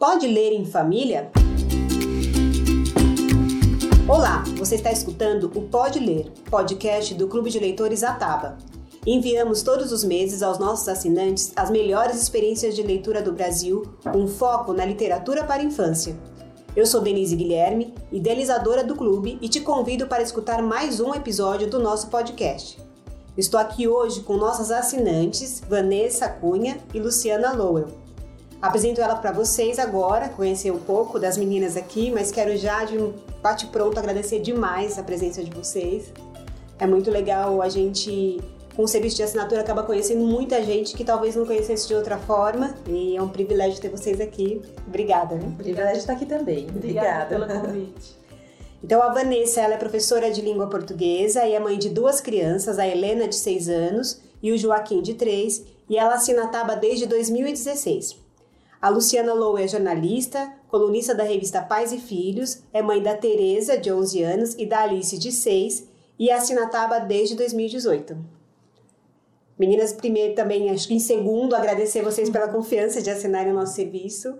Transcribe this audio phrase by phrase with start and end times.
[0.00, 1.30] Pode ler em família?
[4.08, 8.56] Olá, você está escutando o Pode Ler, podcast do Clube de Leitores Ataba.
[9.06, 14.26] Enviamos todos os meses aos nossos assinantes as melhores experiências de leitura do Brasil, com
[14.26, 16.18] foco na literatura para a infância.
[16.74, 21.68] Eu sou Denise Guilherme, idealizadora do clube, e te convido para escutar mais um episódio
[21.68, 22.78] do nosso podcast.
[23.36, 27.99] Estou aqui hoje com nossas assinantes Vanessa Cunha e Luciana Lowell.
[28.60, 32.98] Apresento ela para vocês agora, conhecer um pouco das meninas aqui, mas quero já de
[32.98, 36.12] um bate-pronto agradecer demais a presença de vocês.
[36.78, 38.38] É muito legal a gente,
[38.76, 42.18] com o serviço de assinatura, acaba conhecendo muita gente que talvez não conhecesse de outra
[42.18, 44.60] forma e é um privilégio ter vocês aqui.
[44.86, 45.36] Obrigada.
[45.36, 45.54] Né?
[45.56, 46.68] Privilégio estar aqui também.
[46.68, 48.20] Obrigada, Obrigada pelo convite.
[48.84, 52.78] Então, a Vanessa ela é professora de língua portuguesa e é mãe de duas crianças,
[52.78, 56.76] a Helena, de 6 anos, e o Joaquim, de 3, e ela assina a Taba
[56.76, 58.19] desde 2016.
[58.80, 63.76] A Luciana Low é jornalista, colunista da revista Pais e Filhos, é mãe da Tereza,
[63.76, 65.86] de 11 anos, e da Alice, de 6,
[66.18, 68.16] e assina a Taba desde 2018.
[69.58, 73.74] Meninas, primeiro também, acho que em segundo, agradecer vocês pela confiança de assinarem o nosso
[73.74, 74.38] serviço.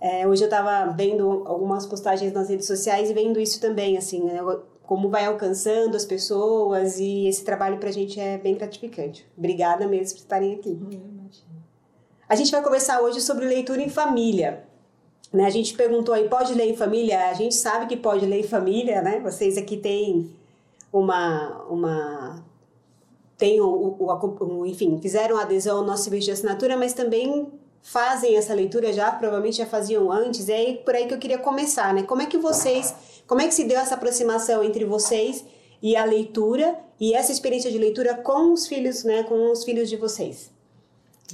[0.00, 4.22] É, hoje eu estava vendo algumas postagens nas redes sociais e vendo isso também, assim,
[4.22, 4.38] né?
[4.84, 9.28] como vai alcançando as pessoas e esse trabalho para a gente é bem gratificante.
[9.36, 10.78] Obrigada mesmo por estarem aqui.
[12.30, 14.62] A gente vai conversar hoje sobre leitura em família.
[15.32, 15.44] Né?
[15.46, 17.28] A gente perguntou aí, pode ler em família?
[17.28, 19.18] A gente sabe que pode ler em família, né?
[19.18, 20.30] Vocês aqui têm
[20.92, 21.64] uma...
[21.68, 22.44] uma
[23.36, 27.48] tem o, o, o, enfim, fizeram adesão ao nosso serviço de assinatura, mas também
[27.82, 31.92] fazem essa leitura já, provavelmente já faziam antes, e por aí que eu queria começar,
[31.92, 32.04] né?
[32.04, 32.94] Como é que vocês,
[33.26, 35.44] como é que se deu essa aproximação entre vocês
[35.82, 39.88] e a leitura e essa experiência de leitura com os filhos, né, com os filhos
[39.88, 40.59] de vocês?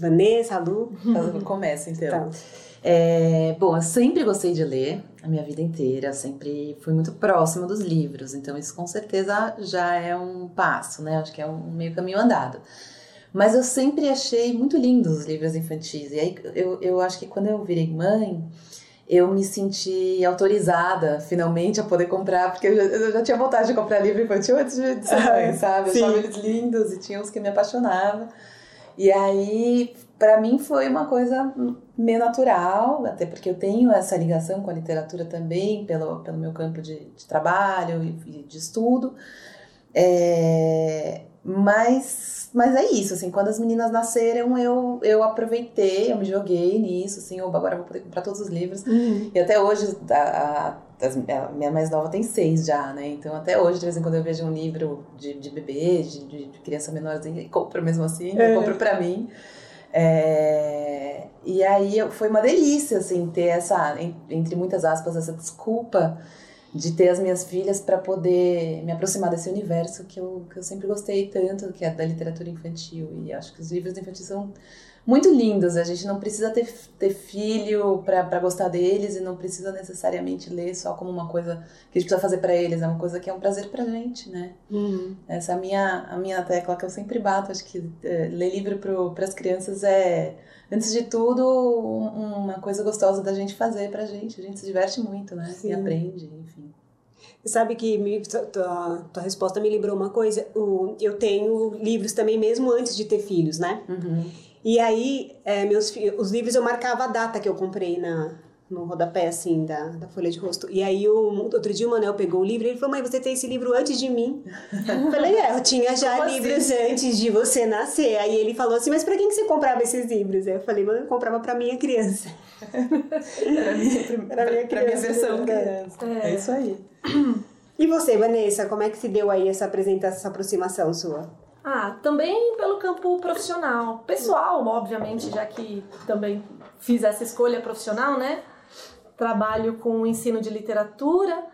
[0.01, 0.93] Vanessa, Lu?
[1.45, 2.31] Começa então.
[2.31, 2.39] Tá.
[2.83, 7.67] É, bom, eu sempre gostei de ler a minha vida inteira, sempre fui muito próxima
[7.67, 11.17] dos livros, então isso com certeza já é um passo, né?
[11.17, 12.61] Acho que é um meio caminho andado.
[13.33, 16.13] Mas eu sempre achei muito lindos os livros infantis.
[16.13, 18.43] E aí eu, eu acho que quando eu virei mãe,
[19.09, 23.69] eu me senti autorizada finalmente a poder comprar, porque eu já, eu já tinha vontade
[23.69, 25.91] de comprar livro infantil antes de ser mãe, sabe?
[25.91, 28.29] Eu achava eles lindos e tinha uns que me apaixonavam.
[28.97, 31.53] E aí, para mim, foi uma coisa
[31.97, 36.53] meio natural, até porque eu tenho essa ligação com a literatura também, pelo, pelo meu
[36.53, 39.15] campo de, de trabalho e de estudo.
[39.95, 46.25] É, mas, mas é isso, assim, quando as meninas nasceram, eu, eu aproveitei, eu me
[46.25, 48.85] joguei nisso, assim, eu agora vou poder comprar todos os livros.
[48.85, 49.31] Uhum.
[49.35, 53.07] E até hoje, a, a, a, minha mais nova tem seis já, né?
[53.09, 56.27] Então até hoje, de vez em quando eu vejo um livro de, de bebê, de,
[56.27, 58.53] de, de criança menorzinha, e compro mesmo assim, é.
[58.53, 59.29] eu compro pra mim.
[59.93, 63.97] É, e aí foi uma delícia, assim, ter essa,
[64.29, 66.21] entre muitas aspas, essa desculpa
[66.75, 70.63] de ter as minhas filhas para poder me aproximar desse universo que eu, que eu
[70.63, 73.23] sempre gostei tanto, que é da literatura infantil.
[73.25, 74.53] E acho que os livros infantis são
[75.07, 75.77] muito lindos.
[75.77, 76.67] A gente não precisa ter,
[76.99, 81.99] ter filho para gostar deles e não precisa necessariamente ler só como uma coisa que
[81.99, 82.83] a gente precisa fazer para eles.
[82.83, 84.55] É uma coisa que é um prazer pra gente, né?
[84.69, 85.15] Uhum.
[85.29, 87.53] Essa é a minha, a minha tecla que eu sempre bato.
[87.53, 88.79] Acho que é, ler livro
[89.15, 90.37] para as crianças é
[90.73, 94.41] antes de tudo, uma coisa gostosa da gente fazer pra gente.
[94.41, 95.47] A gente se diverte muito, né?
[95.57, 95.69] Sim.
[95.69, 96.75] E aprende, enfim.
[97.45, 100.45] Sabe que me, tua, tua resposta me lembrou uma coisa.
[100.53, 103.85] O, eu tenho livros também, mesmo antes de ter filhos, né?
[103.89, 104.25] Uhum.
[104.67, 108.33] E aí, é, meus, os livros eu marcava a data que eu comprei na,
[108.69, 110.69] no rodapé, assim, da, da folha de rosto.
[110.69, 113.21] E aí, o, outro dia o Manel pegou o livro e ele falou, mãe, você
[113.21, 114.43] tem esse livro antes de mim?
[114.73, 116.91] eu falei, é, eu tinha já Como livros assim?
[116.91, 118.17] antes de você nascer.
[118.17, 120.49] Aí ele falou assim, mas pra quem que você comprava esses livros?
[120.49, 122.29] Aí eu falei, mãe, eu comprava pra minha criança.
[122.59, 122.81] pra
[123.77, 124.67] minha, pra, minha criança.
[124.67, 126.05] Pra minha versão criança.
[126.25, 126.29] É.
[126.29, 126.77] é isso aí.
[127.79, 131.46] E você, Vanessa, como é que se deu aí essa apresentação, essa aproximação sua?
[131.69, 134.05] Ah, também pelo campo profissional.
[134.07, 136.41] Pessoal, obviamente, já que também
[136.79, 138.45] fiz essa escolha profissional, né?
[139.17, 141.45] trabalho com ensino de literatura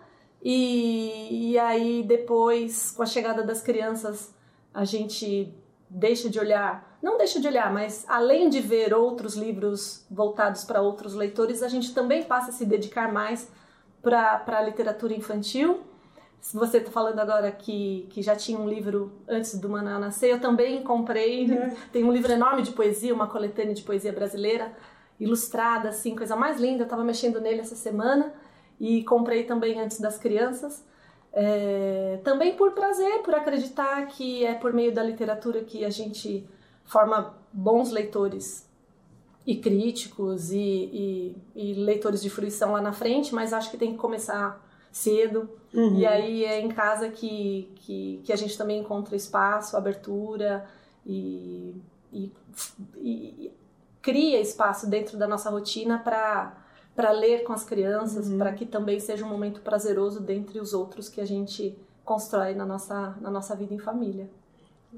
[0.43, 4.35] e, e aí depois, com a chegada das crianças,
[4.75, 5.55] a gente
[5.89, 10.83] deixa de olhar, não deixa de olhar, mas além de ver outros livros voltados para
[10.83, 13.51] outros leitores, a gente também passa a se dedicar mais
[14.03, 15.81] para a literatura infantil.
[16.43, 20.29] Se você está falando agora que, que já tinha um livro antes do Manuel nascer,
[20.29, 21.49] eu também comprei.
[21.49, 21.71] Uhum.
[21.93, 24.73] Tem um livro enorme de poesia, uma coletânea de poesia brasileira,
[25.21, 26.83] ilustrada, assim, coisa mais linda.
[26.83, 28.35] Eu estava mexendo nele essa semana
[28.81, 30.85] e comprei também antes das crianças.
[31.33, 36.45] É, também por prazer, por acreditar que é por meio da literatura que a gente
[36.85, 38.69] forma bons leitores
[39.47, 43.93] e críticos e, e, e, leitores de fruição lá na frente, mas acho que tem
[43.93, 44.61] que começar
[44.93, 45.49] cedo.
[45.75, 45.97] Uhum.
[45.97, 50.69] E aí é em casa que, que, que, a gente também encontra espaço, abertura
[51.05, 51.75] e,
[52.13, 52.31] e,
[52.97, 53.53] e
[54.03, 56.59] cria espaço dentro da nossa rotina para
[56.95, 58.37] para ler com as crianças, uhum.
[58.37, 61.75] para que também seja um momento prazeroso dentre os outros que a gente
[62.05, 64.29] constrói na nossa, na nossa vida em família.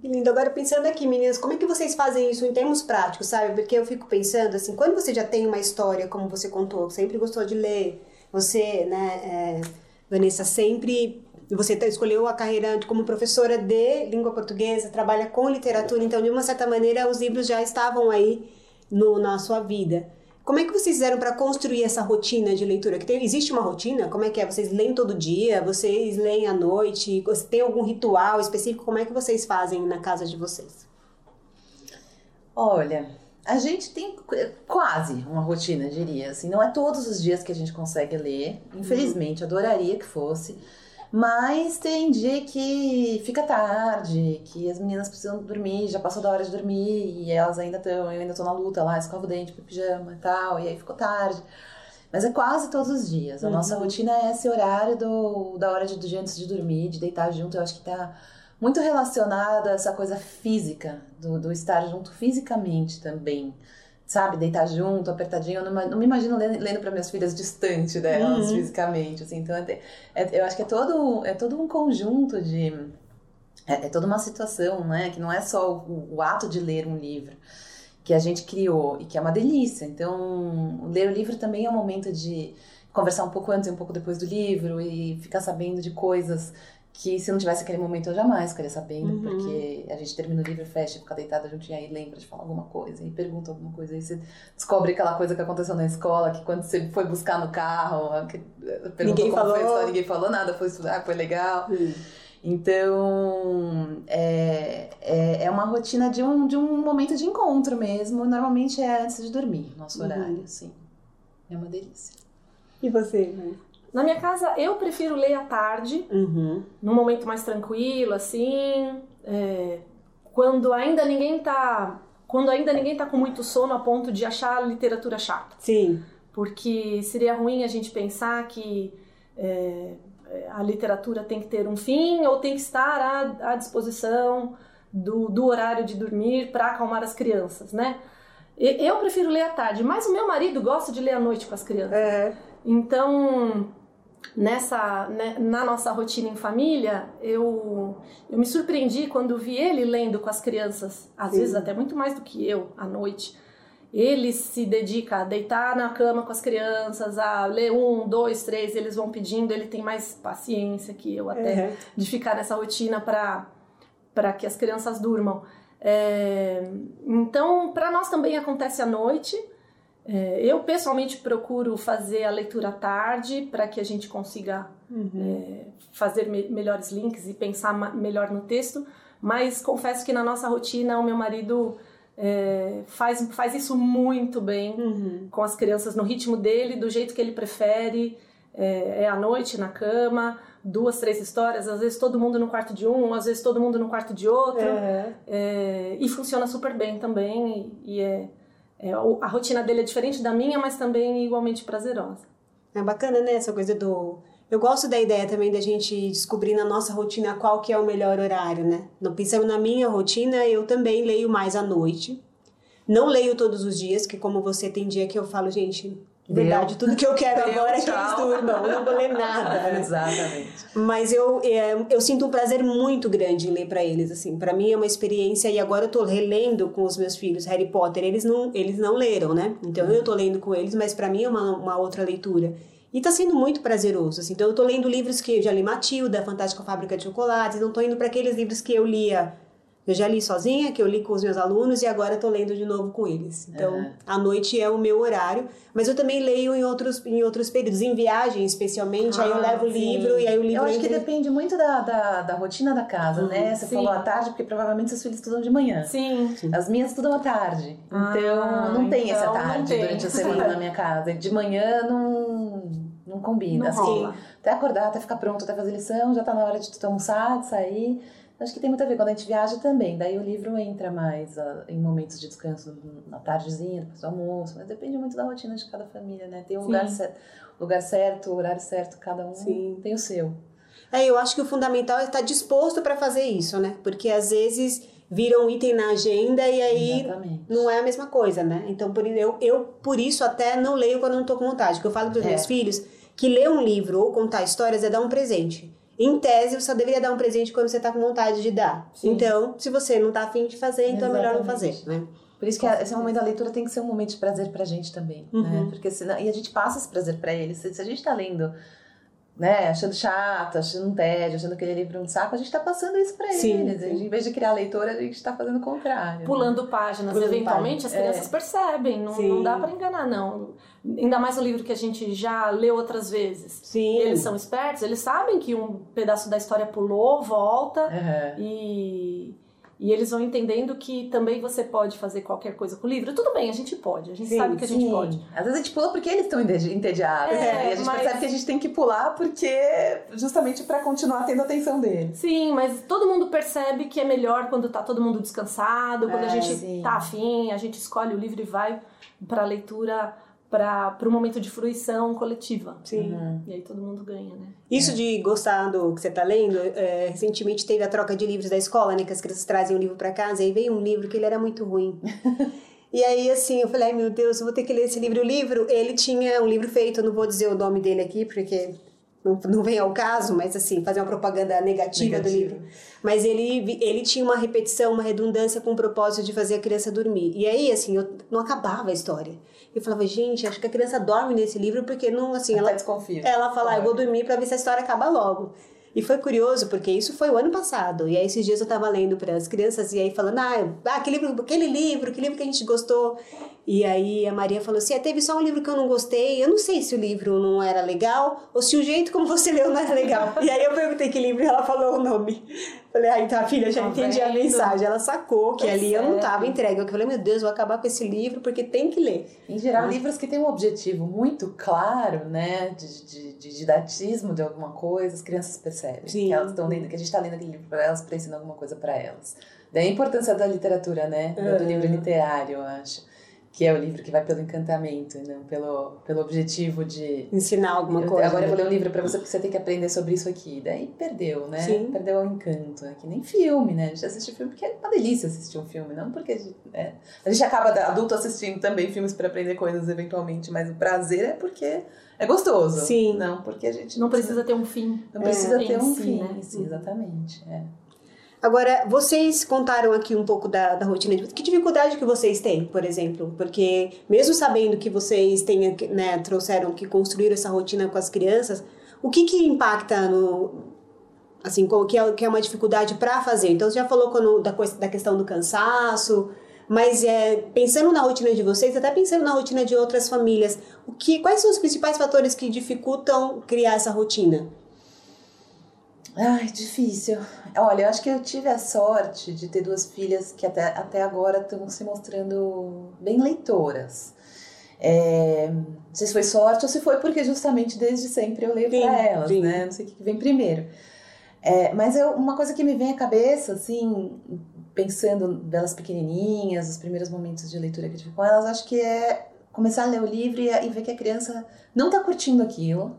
[0.01, 0.29] Que lindo.
[0.29, 3.55] Agora, pensando aqui, meninas, como é que vocês fazem isso em termos práticos, sabe?
[3.55, 7.17] Porque eu fico pensando, assim, quando você já tem uma história, como você contou, sempre
[7.17, 9.61] gostou de ler, você, né, é,
[10.11, 16.03] Vanessa, sempre você tá, escolheu a carreira como professora de língua portuguesa, trabalha com literatura,
[16.03, 18.51] então, de uma certa maneira, os livros já estavam aí
[18.91, 20.09] no, na sua vida.
[20.45, 22.99] Como é que vocês fizeram para construir essa rotina de leitura?
[22.99, 24.09] Que tem, existe uma rotina?
[24.09, 24.47] Como é que é?
[24.51, 25.63] Vocês leem todo dia?
[25.63, 27.25] Vocês leem à noite?
[27.51, 28.85] Tem algum ritual específico?
[28.85, 30.87] Como é que vocês fazem na casa de vocês?
[32.55, 33.09] Olha,
[33.45, 34.17] a gente tem
[34.67, 36.31] quase uma rotina, diria.
[36.31, 38.63] Assim, não é todos os dias que a gente consegue ler.
[38.75, 39.49] Infelizmente, uhum.
[39.49, 40.59] adoraria que fosse.
[41.13, 46.43] Mas tem dia que fica tarde, que as meninas precisam dormir, já passou da hora
[46.43, 49.53] de dormir e elas ainda estão, eu ainda tô na luta lá, escova o dente,
[49.53, 51.41] pijama e tal, e aí ficou tarde.
[52.13, 53.45] Mas é quase todos os dias.
[53.45, 53.53] A uhum.
[53.53, 57.33] nossa rotina é esse horário do, da hora de, de antes de dormir, de deitar
[57.33, 57.57] junto.
[57.57, 58.17] Eu acho que tá
[58.65, 63.55] muito relacionado a essa coisa física, do, do estar junto fisicamente também
[64.07, 65.61] sabe, deitar junto, apertadinho.
[65.61, 68.57] Eu não, não me imagino lendo, lendo para minhas filhas distante delas, uhum.
[68.57, 69.37] fisicamente, assim.
[69.37, 69.81] Então, é,
[70.15, 72.73] é, eu acho que é todo, é todo um conjunto de...
[73.67, 75.11] É, é, toda uma situação, né?
[75.11, 77.37] Que não é só o, o, ato de ler um livro
[78.03, 79.85] que a gente criou e que é uma delícia.
[79.85, 82.55] Então, ler o livro também é um momento de
[82.95, 86.53] conversar um pouco antes e um pouco depois do livro e ficar sabendo de coisas
[86.97, 89.23] que se não tivesse aquele momento eu jamais ficaria sabendo, uhum.
[89.23, 92.63] porque a gente termina o livro, fecha, fica deitada juntinha e lembra de falar alguma
[92.63, 94.21] coisa, e pergunta alguma coisa, aí você
[94.57, 98.11] descobre aquela coisa que aconteceu na escola, que quando você foi buscar no carro,
[99.01, 99.57] ninguém falou.
[99.57, 101.69] Foi, ninguém falou nada, foi estudar, foi legal.
[101.69, 101.93] Uhum.
[102.45, 108.25] Então, é, é, é, uma rotina de um, de um momento de encontro mesmo.
[108.25, 110.05] Normalmente é antes de dormir, nosso uhum.
[110.05, 110.71] horário, assim.
[111.51, 112.15] É uma delícia.
[112.83, 113.55] E você, né?
[113.95, 116.65] Na minha casa, eu prefiro ler à tarde, uhum.
[116.83, 119.79] num momento mais tranquilo, assim, é,
[120.33, 124.57] quando ainda ninguém tá, quando ainda ninguém tá com muito sono a ponto de achar
[124.57, 125.55] a literatura chata.
[125.61, 126.03] Sim.
[126.33, 128.93] Porque seria ruim a gente pensar que
[129.37, 129.95] é,
[130.51, 134.57] a literatura tem que ter um fim ou tem que estar à, à disposição
[134.93, 138.01] do, do horário de dormir para acalmar as crianças, né?
[138.57, 141.55] Eu prefiro ler à tarde, mas o meu marido gosta de ler à noite com
[141.55, 141.93] as crianças.
[141.93, 142.37] É.
[142.65, 143.69] Então,
[144.37, 147.99] nessa né, na nossa rotina em família, eu,
[148.31, 151.41] eu me surpreendi quando vi ele lendo com as crianças, às Sim.
[151.41, 153.37] vezes até muito mais do que eu à noite.
[153.93, 158.75] Ele se dedica a deitar na cama com as crianças, a ler um, dois, três,
[158.75, 159.53] eles vão pedindo.
[159.53, 161.77] Ele tem mais paciência que eu até uhum.
[161.97, 163.47] de ficar nessa rotina para
[164.13, 165.43] para que as crianças durmam.
[165.81, 166.71] É,
[167.07, 169.37] então, para nós também acontece à noite.
[170.07, 175.11] É, eu pessoalmente procuro fazer a leitura à tarde para que a gente consiga uhum.
[175.17, 178.87] é, fazer me melhores links e pensar melhor no texto,
[179.21, 181.79] mas confesso que na nossa rotina o meu marido
[182.19, 185.29] é, faz, faz isso muito bem uhum.
[185.31, 188.19] com as crianças no ritmo dele, do jeito que ele prefere.
[188.57, 192.73] É, é à noite na cama, duas, três histórias, às vezes todo mundo no quarto
[192.73, 194.63] de um, às vezes todo mundo no quarto de outro.
[195.27, 197.73] É, e funciona super bem também.
[197.85, 198.29] E, e é
[198.79, 202.27] é, a rotina dele é diferente da minha, mas também igualmente prazerosa.
[202.75, 203.35] É bacana, né?
[203.35, 204.19] Essa coisa do.
[204.51, 207.87] Eu gosto da ideia também da gente descobrir na nossa rotina qual que é o
[207.87, 208.89] melhor horário, né?
[209.17, 212.23] Pensando na minha rotina, eu também leio mais à noite.
[212.87, 216.79] Não leio todos os dias, que como você tem dia que eu falo, gente, Verdade,
[216.79, 219.71] tudo que eu quero agora é que eles durmam, eu não vou ler nada.
[219.79, 220.49] Exatamente.
[220.75, 224.39] Mas eu, é, eu sinto um prazer muito grande em ler para eles, assim.
[224.39, 227.67] Para mim é uma experiência, e agora eu tô relendo com os meus filhos Harry
[227.67, 229.55] Potter, eles não, eles não leram, né?
[229.63, 232.55] Então eu tô lendo com eles, mas para mim é uma, uma outra leitura.
[232.91, 234.33] E tá sendo muito prazeroso, assim.
[234.33, 237.71] Então eu tô lendo livros que eu já li Matilda, Fantástica Fábrica de Chocolates, não
[237.71, 239.35] tô indo para aqueles livros que eu lia
[239.87, 242.57] eu já li sozinha, que eu li com os meus alunos e agora estou lendo
[242.57, 243.47] de novo com eles.
[243.49, 243.91] Então, uhum.
[244.07, 247.83] à noite é o meu horário, mas eu também leio em outros, em outros períodos,
[247.83, 250.63] em viagem especialmente, ah, aí eu ah, levo o livro e aí o livro...
[250.63, 253.55] Eu acho que depende muito da, da, da rotina da casa, uhum, né?
[253.55, 253.75] Você sim.
[253.75, 255.85] falou à tarde, porque provavelmente seus filhos estudam de manhã.
[255.85, 256.35] Sim.
[256.53, 257.79] As minhas estudam à tarde.
[257.91, 261.13] Ah, então, não tem então essa tarde durante a semana na minha casa.
[261.13, 262.63] De manhã não,
[263.07, 263.65] não combina.
[263.65, 264.15] Não assim, rola.
[264.41, 267.41] até acordar, até ficar pronto, até fazer lição, já está na hora de tu almoçar,
[267.41, 268.01] de sair
[268.39, 269.97] Acho que tem muito a ver quando a gente viaja também.
[269.97, 272.77] Daí o livro entra mais uh, em momentos de descanso
[273.07, 276.45] na tardezinha, depois do almoço, mas depende muito da rotina de cada família, né?
[276.47, 277.17] Tem um lugar certo,
[277.61, 279.79] lugar certo, horário certo, cada um Sim.
[279.83, 280.35] tem o seu.
[280.91, 283.77] É, eu acho que o fundamental é estar disposto para fazer isso, né?
[283.83, 287.45] Porque às vezes vira um item na agenda e aí Exatamente.
[287.49, 288.65] não é a mesma coisa, né?
[288.69, 291.75] Então por, eu, eu por isso até não leio quando não estou com vontade.
[291.75, 292.31] Porque eu falo para os é.
[292.31, 292.83] meus filhos
[293.17, 295.73] que ler um livro ou contar histórias é dar um presente.
[295.99, 298.91] Em tese, você só deveria dar um presente quando você está com vontade de dar.
[298.95, 299.13] Sim.
[299.13, 301.19] Então, se você não está afim de fazer, então Exatamente.
[301.19, 302.07] é melhor não fazer, né?
[302.39, 304.65] Por isso que esse momento da leitura tem que ser um momento de prazer pra
[304.65, 305.29] gente também, né?
[305.33, 305.43] uhum.
[305.43, 305.67] né?
[305.71, 307.59] Porque senão, e a gente passa esse prazer para eles.
[307.59, 308.53] Se, se a gente está lendo
[309.37, 312.97] né, achando chato, achando um tédio, achando aquele livro um saco, a gente está passando
[312.99, 313.41] isso para eles.
[313.41, 313.69] Sim.
[313.69, 316.21] Em vez de criar leitora, a gente está fazendo o contrário.
[316.21, 316.25] Né?
[316.25, 316.69] Pulando né?
[316.71, 317.93] páginas, Pulando eventualmente páginas.
[317.93, 318.31] as crianças é.
[318.31, 320.55] percebem, não, não dá para enganar, não.
[320.87, 323.61] Ainda mais o livro que a gente já leu outras vezes.
[323.65, 323.99] Sim.
[323.99, 328.35] Eles são espertos, eles sabem que um pedaço da história pulou, volta uhum.
[328.39, 329.35] e
[329.79, 333.13] e eles vão entendendo que também você pode fazer qualquer coisa com o livro.
[333.13, 335.21] Tudo bem, a gente pode, a gente sim, sabe que a gente pode.
[335.35, 337.35] Às vezes a gente pula porque eles estão entediados.
[337.35, 337.69] É, né?
[337.71, 337.97] E a gente mas...
[337.97, 339.51] percebe que a gente tem que pular porque
[340.13, 342.19] justamente para continuar tendo atenção deles.
[342.19, 346.27] Sim, mas todo mundo percebe que é melhor quando tá todo mundo descansado, quando é,
[346.27, 346.81] a gente sim.
[346.83, 348.81] tá afim, a gente escolhe o livro e vai
[349.27, 350.15] para a leitura
[350.55, 352.77] para o momento de fruição coletiva.
[352.85, 353.13] Sim.
[353.13, 353.43] Uhum.
[353.49, 354.47] E aí todo mundo ganha, né?
[354.71, 354.95] Isso é.
[354.95, 358.57] de gostar do que você está lendo, é, recentemente teve a troca de livros da
[358.57, 359.05] escola, né?
[359.05, 361.41] Que as crianças trazem um livro para casa e veio um livro que ele era
[361.41, 362.01] muito ruim.
[362.93, 365.21] e aí, assim, eu falei, ai meu Deus, eu vou ter que ler esse livro.
[365.21, 368.25] O livro, ele tinha um livro feito, eu não vou dizer o nome dele aqui,
[368.25, 368.75] porque
[369.25, 372.63] não, não vem ao caso, mas assim, fazer uma propaganda negativa, negativa, do livro.
[373.03, 376.93] Mas ele, ele tinha uma repetição, uma redundância com o propósito de fazer a criança
[376.93, 377.33] dormir.
[377.35, 379.35] E aí, assim, eu, não acabava a história.
[379.75, 383.23] Eu falava, gente, acho que a criança dorme nesse livro porque não, assim, ela, desconfia.
[383.27, 385.53] ela fala, ah, eu vou dormir para ver se a história acaba logo.
[385.95, 388.09] E foi curioso, porque isso foi o ano passado.
[388.09, 391.19] E aí, esses dias eu tava lendo para as crianças e aí falando, ah, aquele
[391.19, 393.17] livro, aquele livro, que livro que a gente gostou.
[393.67, 396.43] E aí a Maria falou assim: ah, teve só um livro que eu não gostei.
[396.43, 399.51] Eu não sei se o livro não era legal ou se o jeito como você
[399.53, 400.35] leu não era legal.
[400.43, 402.45] e aí eu perguntei que livro e ela falou o nome.
[402.93, 404.31] Falei, ah, então a filha já tá entendi vendo?
[404.31, 404.87] a mensagem.
[404.87, 406.81] Ela sacou que ali eu não estava entregue.
[406.81, 409.43] Eu falei, meu Deus, vou acabar com esse livro porque tem que ler.
[409.49, 414.43] Em geral, livros que têm um objetivo muito claro, né, de, de, de didatismo de
[414.43, 416.27] alguma coisa, as crianças percebem Sim.
[416.29, 418.37] que elas estão lendo, que a gente está lendo aquele livro para elas, para ensinar
[418.37, 419.37] alguma coisa para elas.
[419.73, 423.03] Daí a importância da literatura, né, do livro literário, eu acho
[423.55, 428.03] que é o livro que vai pelo encantamento, não pelo, pelo objetivo de ensinar alguma
[428.03, 428.27] eu, coisa.
[428.27, 430.29] Agora eu vou ler um livro para você porque você tem que aprender sobre isso
[430.29, 430.61] aqui.
[430.61, 431.61] Daí perdeu, né?
[431.61, 431.89] Sim.
[431.93, 432.85] Perdeu o encanto.
[432.85, 433.85] É que nem filme, né?
[433.85, 436.57] A gente assiste filme porque é uma delícia assistir um filme, não porque a gente,
[436.73, 436.95] é.
[437.25, 441.33] a gente acaba adulto assistindo também filmes para aprender coisas eventualmente, mas o prazer é
[441.35, 441.83] porque
[442.19, 442.85] é gostoso.
[442.85, 443.17] Sim.
[443.17, 445.05] Não porque a gente não, não precisa ter um fim.
[445.15, 446.39] Não precisa é, ter um si, fim, né?
[446.43, 447.45] Sim, exatamente.
[447.49, 447.63] É.
[448.45, 452.67] Agora, vocês contaram aqui um pouco da, da rotina de que dificuldade que vocês têm,
[452.67, 457.97] por exemplo, porque mesmo sabendo que vocês têm, né, trouxeram que construíram essa rotina com
[457.97, 458.63] as crianças,
[459.03, 460.75] o que que impacta no
[461.43, 463.49] assim, que é, que é uma dificuldade para fazer?
[463.49, 466.29] Então, você já falou quando, da, da questão do cansaço,
[466.69, 470.93] mas é, pensando na rotina de vocês, até pensando na rotina de outras famílias, o
[470.93, 474.51] que, quais são os principais fatores que dificultam criar essa rotina?
[476.17, 477.19] Ai, difícil.
[477.57, 481.03] Olha, eu acho que eu tive a sorte de ter duas filhas que até, até
[481.03, 484.15] agora estão se mostrando bem leitoras.
[484.79, 488.71] É, não sei se foi sorte ou se foi porque justamente desde sempre eu leio
[488.71, 489.41] para elas, sim.
[489.41, 489.65] né?
[489.65, 490.67] Não sei o que vem primeiro.
[491.43, 494.19] É, mas eu, uma coisa que me vem à cabeça, assim,
[494.75, 498.81] pensando delas pequenininhas, os primeiros momentos de leitura que eu tive com elas, acho que
[498.81, 501.45] é começar a ler o livro e, e ver que a criança
[501.75, 502.97] não está curtindo aquilo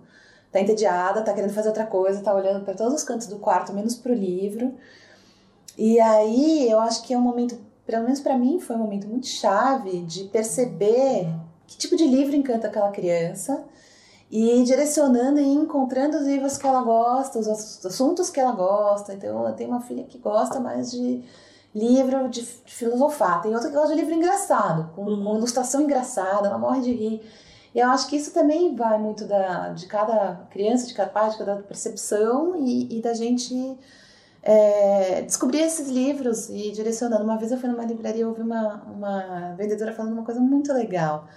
[0.56, 3.74] tá entediada, tá querendo fazer outra coisa, tá olhando para todos os cantos do quarto,
[3.74, 4.74] menos pro livro.
[5.78, 9.06] E aí eu acho que é um momento, pelo menos para mim, foi um momento
[9.06, 11.28] muito chave de perceber
[11.68, 13.66] que tipo de livro encanta aquela criança
[14.32, 19.14] e ir direcionando e encontrando os livros que ela gosta, os assuntos que ela gosta.
[19.14, 21.22] Então, eu tenho uma filha que gosta mais de
[21.76, 25.22] livro de filosofar, tem outra que gosta de livro engraçado, com, uhum.
[25.22, 27.22] com ilustração engraçada, ela morre de rir.
[27.76, 31.30] E eu acho que isso também vai muito da, de cada criança, de cada pai,
[31.30, 33.78] de cada percepção e, e da gente
[34.42, 37.26] é, descobrir esses livros e direcionando.
[37.26, 40.72] Uma vez eu fui numa livraria e ouvi uma, uma vendedora falando uma coisa muito
[40.72, 41.28] legal.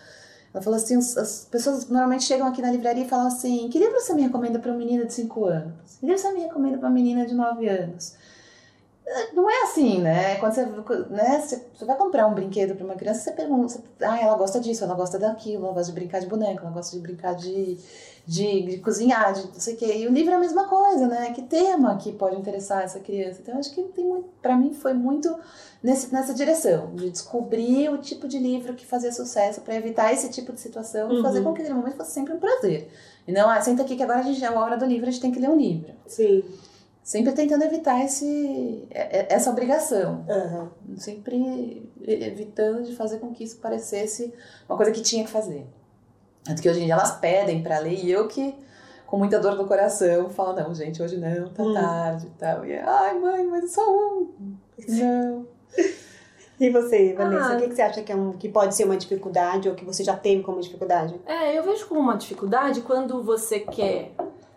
[0.54, 4.00] Ela falou assim: as pessoas normalmente chegam aqui na livraria e falam assim: que livro
[4.00, 5.97] você me recomenda para uma menina de 5 anos?
[5.99, 8.14] Que livro você me recomenda para uma menina de 9 anos?
[9.32, 10.36] Não é assim, né?
[10.36, 14.36] Quando você, né, você vai comprar um brinquedo para uma criança, você pergunta, ah, ela
[14.36, 17.34] gosta disso, ela gosta daquilo, ela gosta de brincar de boneca, ela gosta de brincar
[17.34, 17.78] de,
[18.26, 19.98] de, de cozinhar, de não sei o quê.
[19.98, 21.32] E o livro é a mesma coisa, né?
[21.32, 23.40] Que tema que pode interessar essa criança?
[23.42, 25.34] Então, acho que tem muito, para mim foi muito
[25.82, 30.28] nesse, nessa direção, de descobrir o tipo de livro que fazia sucesso para evitar esse
[30.28, 31.20] tipo de situação uhum.
[31.20, 32.90] e fazer com que aquele momento fosse sempre um prazer.
[33.26, 35.10] E não, ah, senta aqui que agora a gente é a hora do livro, a
[35.10, 35.92] gente tem que ler um livro.
[36.06, 36.44] Sim
[37.08, 40.26] sempre tentando evitar esse, é, é, essa obrigação.
[40.28, 40.98] Uhum.
[40.98, 44.30] Sempre evitando de fazer com que isso parecesse
[44.68, 45.66] uma coisa que tinha que fazer.
[46.44, 48.54] Tanto que hoje em dia elas pedem para ler e eu que,
[49.06, 51.72] com muita dor no coração, falo: não, gente, hoje não, tá hum.
[51.72, 52.66] tarde e tal.
[52.66, 54.56] E ai, mãe, mas é só um.
[54.86, 55.46] Não.
[56.60, 58.82] E você, Vanessa, ah, o que, que você acha que, é um, que pode ser
[58.82, 61.14] uma dificuldade ou que você já teve como dificuldade?
[61.24, 64.10] É, eu vejo como uma dificuldade quando você quer.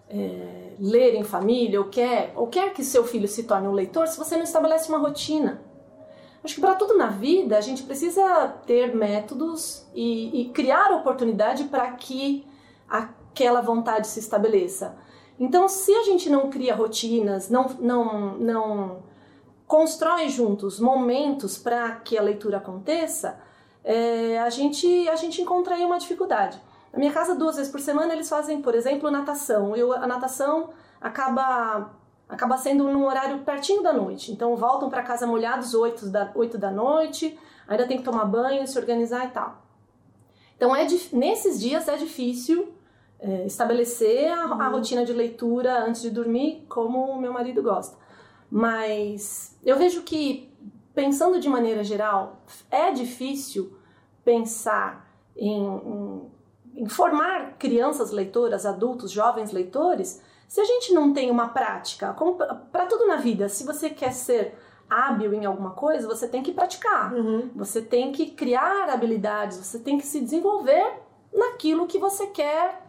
[0.10, 4.08] É ler em família ou quer, ou quer que seu filho se torne um leitor
[4.08, 5.62] se você não estabelece uma rotina.
[6.44, 11.66] Acho que para tudo na vida a gente precisa ter métodos e, e criar oportunidade
[11.66, 12.44] para que
[12.90, 14.98] aquela vontade se estabeleça.
[15.40, 19.04] Então, se a gente não cria rotinas, não, não, não
[19.68, 23.40] constrói juntos momentos para que a leitura aconteça,
[23.84, 26.60] é, a, gente, a gente encontra aí uma dificuldade.
[26.91, 29.75] Na minha casa, duas vezes por semana, eles fazem, por exemplo, natação.
[29.75, 31.91] Eu, a natação acaba
[32.31, 34.31] acaba sendo num horário pertinho da noite.
[34.31, 38.65] Então voltam para casa molhados 8 da, 8 da noite, ainda tem que tomar banho,
[38.65, 39.62] se organizar e tal.
[40.55, 42.74] Então é nesses dias é difícil
[43.19, 44.71] é, estabelecer a, a, uhum.
[44.71, 47.98] rotina de leitura antes de dormir, como o meu marido gosta.
[48.50, 50.51] Mas eu vejo que,
[50.93, 53.77] pensando de maneira geral, é difícil
[54.24, 56.31] pensar em, em
[56.75, 62.16] em formar crianças leitoras, adultos, jovens leitores, se a gente não tem uma prática,
[62.72, 64.54] para tudo na vida, se você quer ser
[64.90, 67.50] hábil em alguma coisa, você tem que praticar, uhum.
[67.56, 71.00] você tem que criar habilidades, você tem que se desenvolver
[71.34, 72.86] naquilo que você quer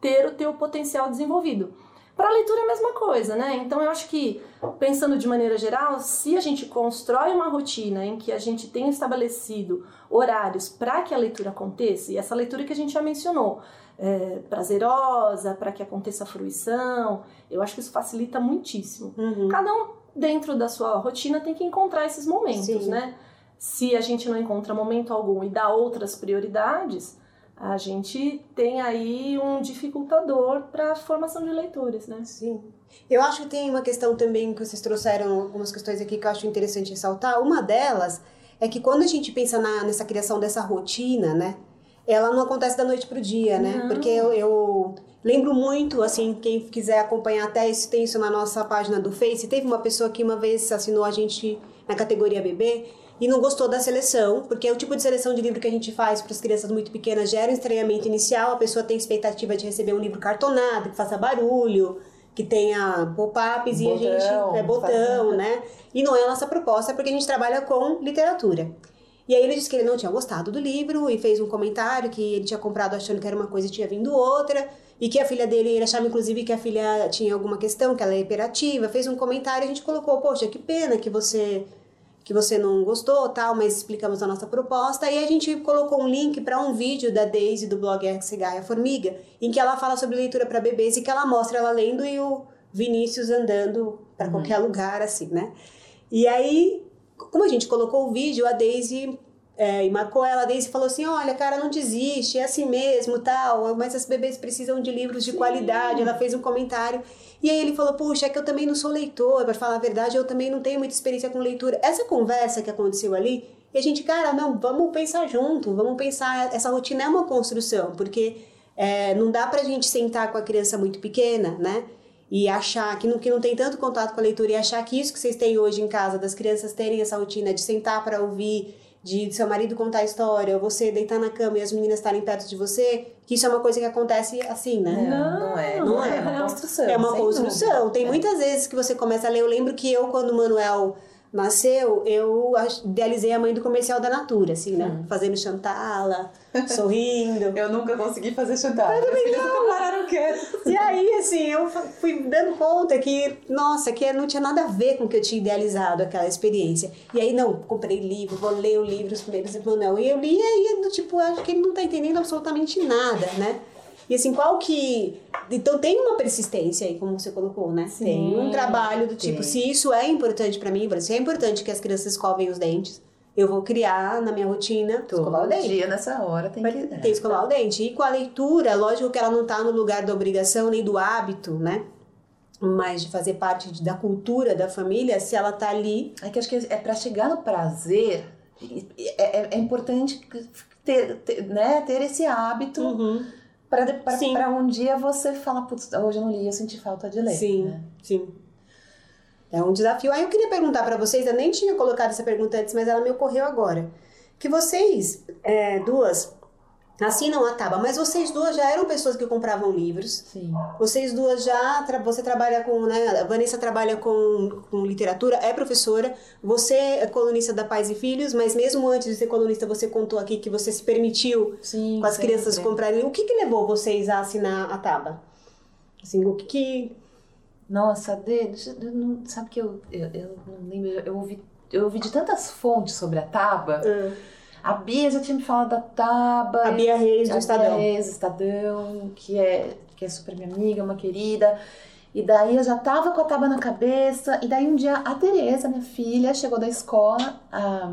[0.00, 1.72] ter o teu potencial desenvolvido.
[2.16, 3.56] Para a leitura é a mesma coisa, né?
[3.56, 4.42] Então eu acho que,
[4.78, 8.88] pensando de maneira geral, se a gente constrói uma rotina em que a gente tem
[8.88, 13.60] estabelecido horários para que a leitura aconteça, e essa leitura que a gente já mencionou,
[13.98, 19.14] é, prazerosa, para que aconteça a fruição, eu acho que isso facilita muitíssimo.
[19.16, 19.48] Uhum.
[19.48, 22.88] Cada um, dentro da sua rotina, tem que encontrar esses momentos, Sim.
[22.88, 23.14] né?
[23.58, 27.18] Se a gente não encontra momento algum e dá outras prioridades,
[27.56, 32.20] a gente tem aí um dificultador para a formação de leitores, né?
[32.24, 32.60] Sim.
[33.08, 36.30] Eu acho que tem uma questão também que vocês trouxeram algumas questões aqui que eu
[36.30, 37.40] acho interessante ressaltar.
[37.40, 38.20] Uma delas
[38.60, 41.56] é que quando a gente pensa na, nessa criação dessa rotina, né?
[42.06, 43.78] Ela não acontece da noite pro dia, né?
[43.78, 43.88] Não.
[43.88, 48.64] Porque eu, eu, lembro muito, assim, quem quiser acompanhar até isso, tem isso na nossa
[48.64, 49.48] página do Face.
[49.48, 52.86] Teve uma pessoa que uma vez assinou a gente na categoria bebê
[53.20, 55.70] e não gostou da seleção, porque é o tipo de seleção de livro que a
[55.70, 59.56] gente faz para as crianças muito pequenas gera um estranhamento inicial, a pessoa tem expectativa
[59.56, 61.98] de receber um livro cartonado, que faça barulho,
[62.34, 65.62] que tenha pop-ups e a gente é botão, né?
[65.94, 68.70] E não é a nossa proposta, porque a gente trabalha com literatura.
[69.26, 72.10] E aí ele disse que ele não tinha gostado do livro e fez um comentário
[72.10, 74.68] que ele tinha comprado achando que era uma coisa e tinha vindo outra,
[75.00, 78.02] e que a filha dele, ele achava inclusive que a filha tinha alguma questão, que
[78.02, 81.66] ela é hiperativa, fez um comentário e a gente colocou, poxa, que pena que você
[82.26, 85.08] que você não gostou, tal, mas explicamos a nossa proposta.
[85.08, 88.04] E a gente colocou um link para um vídeo da Daisy do blog
[88.36, 91.70] Gaia Formiga, em que ela fala sobre leitura para bebês e que ela mostra ela
[91.70, 94.32] lendo e o Vinícius andando para uhum.
[94.32, 95.52] qualquer lugar, assim, né?
[96.10, 96.84] E aí,
[97.16, 99.16] como a gente colocou o vídeo, a Daisy
[99.58, 103.18] é, e marcou ela, a Daisy falou assim: olha, cara, não desiste, é assim mesmo,
[103.18, 105.38] tal, mas as bebês precisam de livros de Sim.
[105.38, 106.02] qualidade.
[106.02, 107.02] Ela fez um comentário.
[107.42, 109.78] E aí ele falou: puxa, é que eu também não sou leitor, para falar a
[109.78, 111.80] verdade, eu também não tenho muita experiência com leitura.
[111.82, 116.54] Essa conversa que aconteceu ali, e a gente, cara, não, vamos pensar junto, vamos pensar.
[116.54, 118.36] Essa rotina é uma construção, porque
[118.76, 121.84] é, não dá pra gente sentar com a criança muito pequena, né?
[122.30, 125.00] E achar que não, que não tem tanto contato com a leitura e achar que
[125.00, 128.20] isso que vocês têm hoje em casa, das crianças terem essa rotina de sentar para
[128.20, 128.74] ouvir
[129.06, 132.22] de seu marido contar a história, ou você deitar na cama e as meninas estarem
[132.22, 135.06] perto de você, que isso é uma coisa que acontece assim, né?
[135.08, 135.78] Não, não é.
[135.78, 136.16] Não, é.
[136.16, 136.84] É uma construção.
[136.86, 137.68] É uma construção.
[137.68, 137.90] Dúvida.
[137.92, 138.08] Tem é.
[138.08, 139.42] muitas vezes que você começa a ler.
[139.42, 140.96] Eu lembro que eu, quando o Manuel
[141.32, 144.86] nasceu, eu idealizei a mãe do comercial da Natura, assim, né?
[144.86, 145.04] Hum.
[145.08, 146.30] Fazendo chantala,
[146.68, 147.56] sorrindo.
[147.56, 148.96] eu nunca consegui fazer chantala.
[148.96, 149.68] Eu também não.
[149.68, 149.96] pararam.
[150.64, 154.96] E aí, assim, eu fui dando conta que, nossa, que não tinha nada a ver
[154.96, 156.90] com o que eu tinha idealizado aquela experiência.
[157.12, 159.98] E aí, não, comprei livro, vou ler o livro, os primeiros e não.
[159.98, 163.26] E eu li e aí, do tipo, acho que ele não tá entendendo absolutamente nada,
[163.38, 163.60] né?
[164.08, 165.20] E assim, qual que.
[165.50, 167.86] Então tem uma persistência aí, como você colocou, né?
[167.88, 169.42] Sim, tem um trabalho do tipo, tem.
[169.42, 173.02] se isso é importante pra mim, se é importante que as crianças escovem os dentes,
[173.36, 175.68] eu vou criar na minha rotina escovar o Todo dente.
[175.68, 176.72] dia nessa hora tem que...
[176.86, 177.82] Tem que escovar o dente.
[177.82, 180.96] E com a leitura, lógico que ela não tá no lugar da obrigação nem do
[180.96, 181.84] hábito, né?
[182.60, 186.14] Mas de fazer parte de- da cultura da família, se ela tá ali.
[186.22, 188.24] É que acho que é para chegar no prazer,
[189.18, 190.18] é, é- é importante
[190.82, 192.80] ter, ter, né, ter esse hábito
[193.68, 197.34] para um dia você falar, putz, hoje eu não li, eu senti falta de ler.
[197.34, 197.80] Sim, né?
[198.02, 198.28] sim.
[199.50, 200.12] É um desafio.
[200.12, 203.00] Aí eu queria perguntar pra vocês, eu nem tinha colocado essa pergunta antes, mas ela
[203.00, 203.90] me ocorreu agora.
[204.38, 206.34] Que vocês, é, duas,
[207.04, 210.24] assinam a Taba, mas vocês duas já eram pessoas que compravam livros.
[210.32, 210.52] Sim.
[210.78, 215.52] Vocês duas já, tra- você trabalha com, né, a Vanessa trabalha com, com literatura, é
[215.52, 219.88] professora, você é colunista da Pais e Filhos, mas mesmo antes de ser colunista, você
[219.88, 222.00] contou aqui que você se permitiu Sim.
[222.00, 222.28] com as sempre.
[222.28, 223.04] crianças comprarem.
[223.04, 225.20] O que que levou vocês a assinar a Taba?
[226.02, 226.96] Assim, o que que...
[227.68, 228.22] Nossa,
[228.80, 232.48] eu não, sabe que eu, eu, eu não lembro, eu ouvi, eu ouvi de tantas
[232.48, 233.82] fontes sobre a Taba.
[234.66, 236.66] A Bia já tinha me falado da Taba.
[236.66, 237.76] A Bia Reis do a Estadão.
[237.76, 241.56] Bia Reis, do Estadão, que é, que é super minha amiga, uma querida.
[242.12, 244.40] E daí eu já tava com a Taba na cabeça.
[244.42, 247.40] E daí um dia a Tereza, minha filha, chegou da escola.
[247.52, 247.92] A,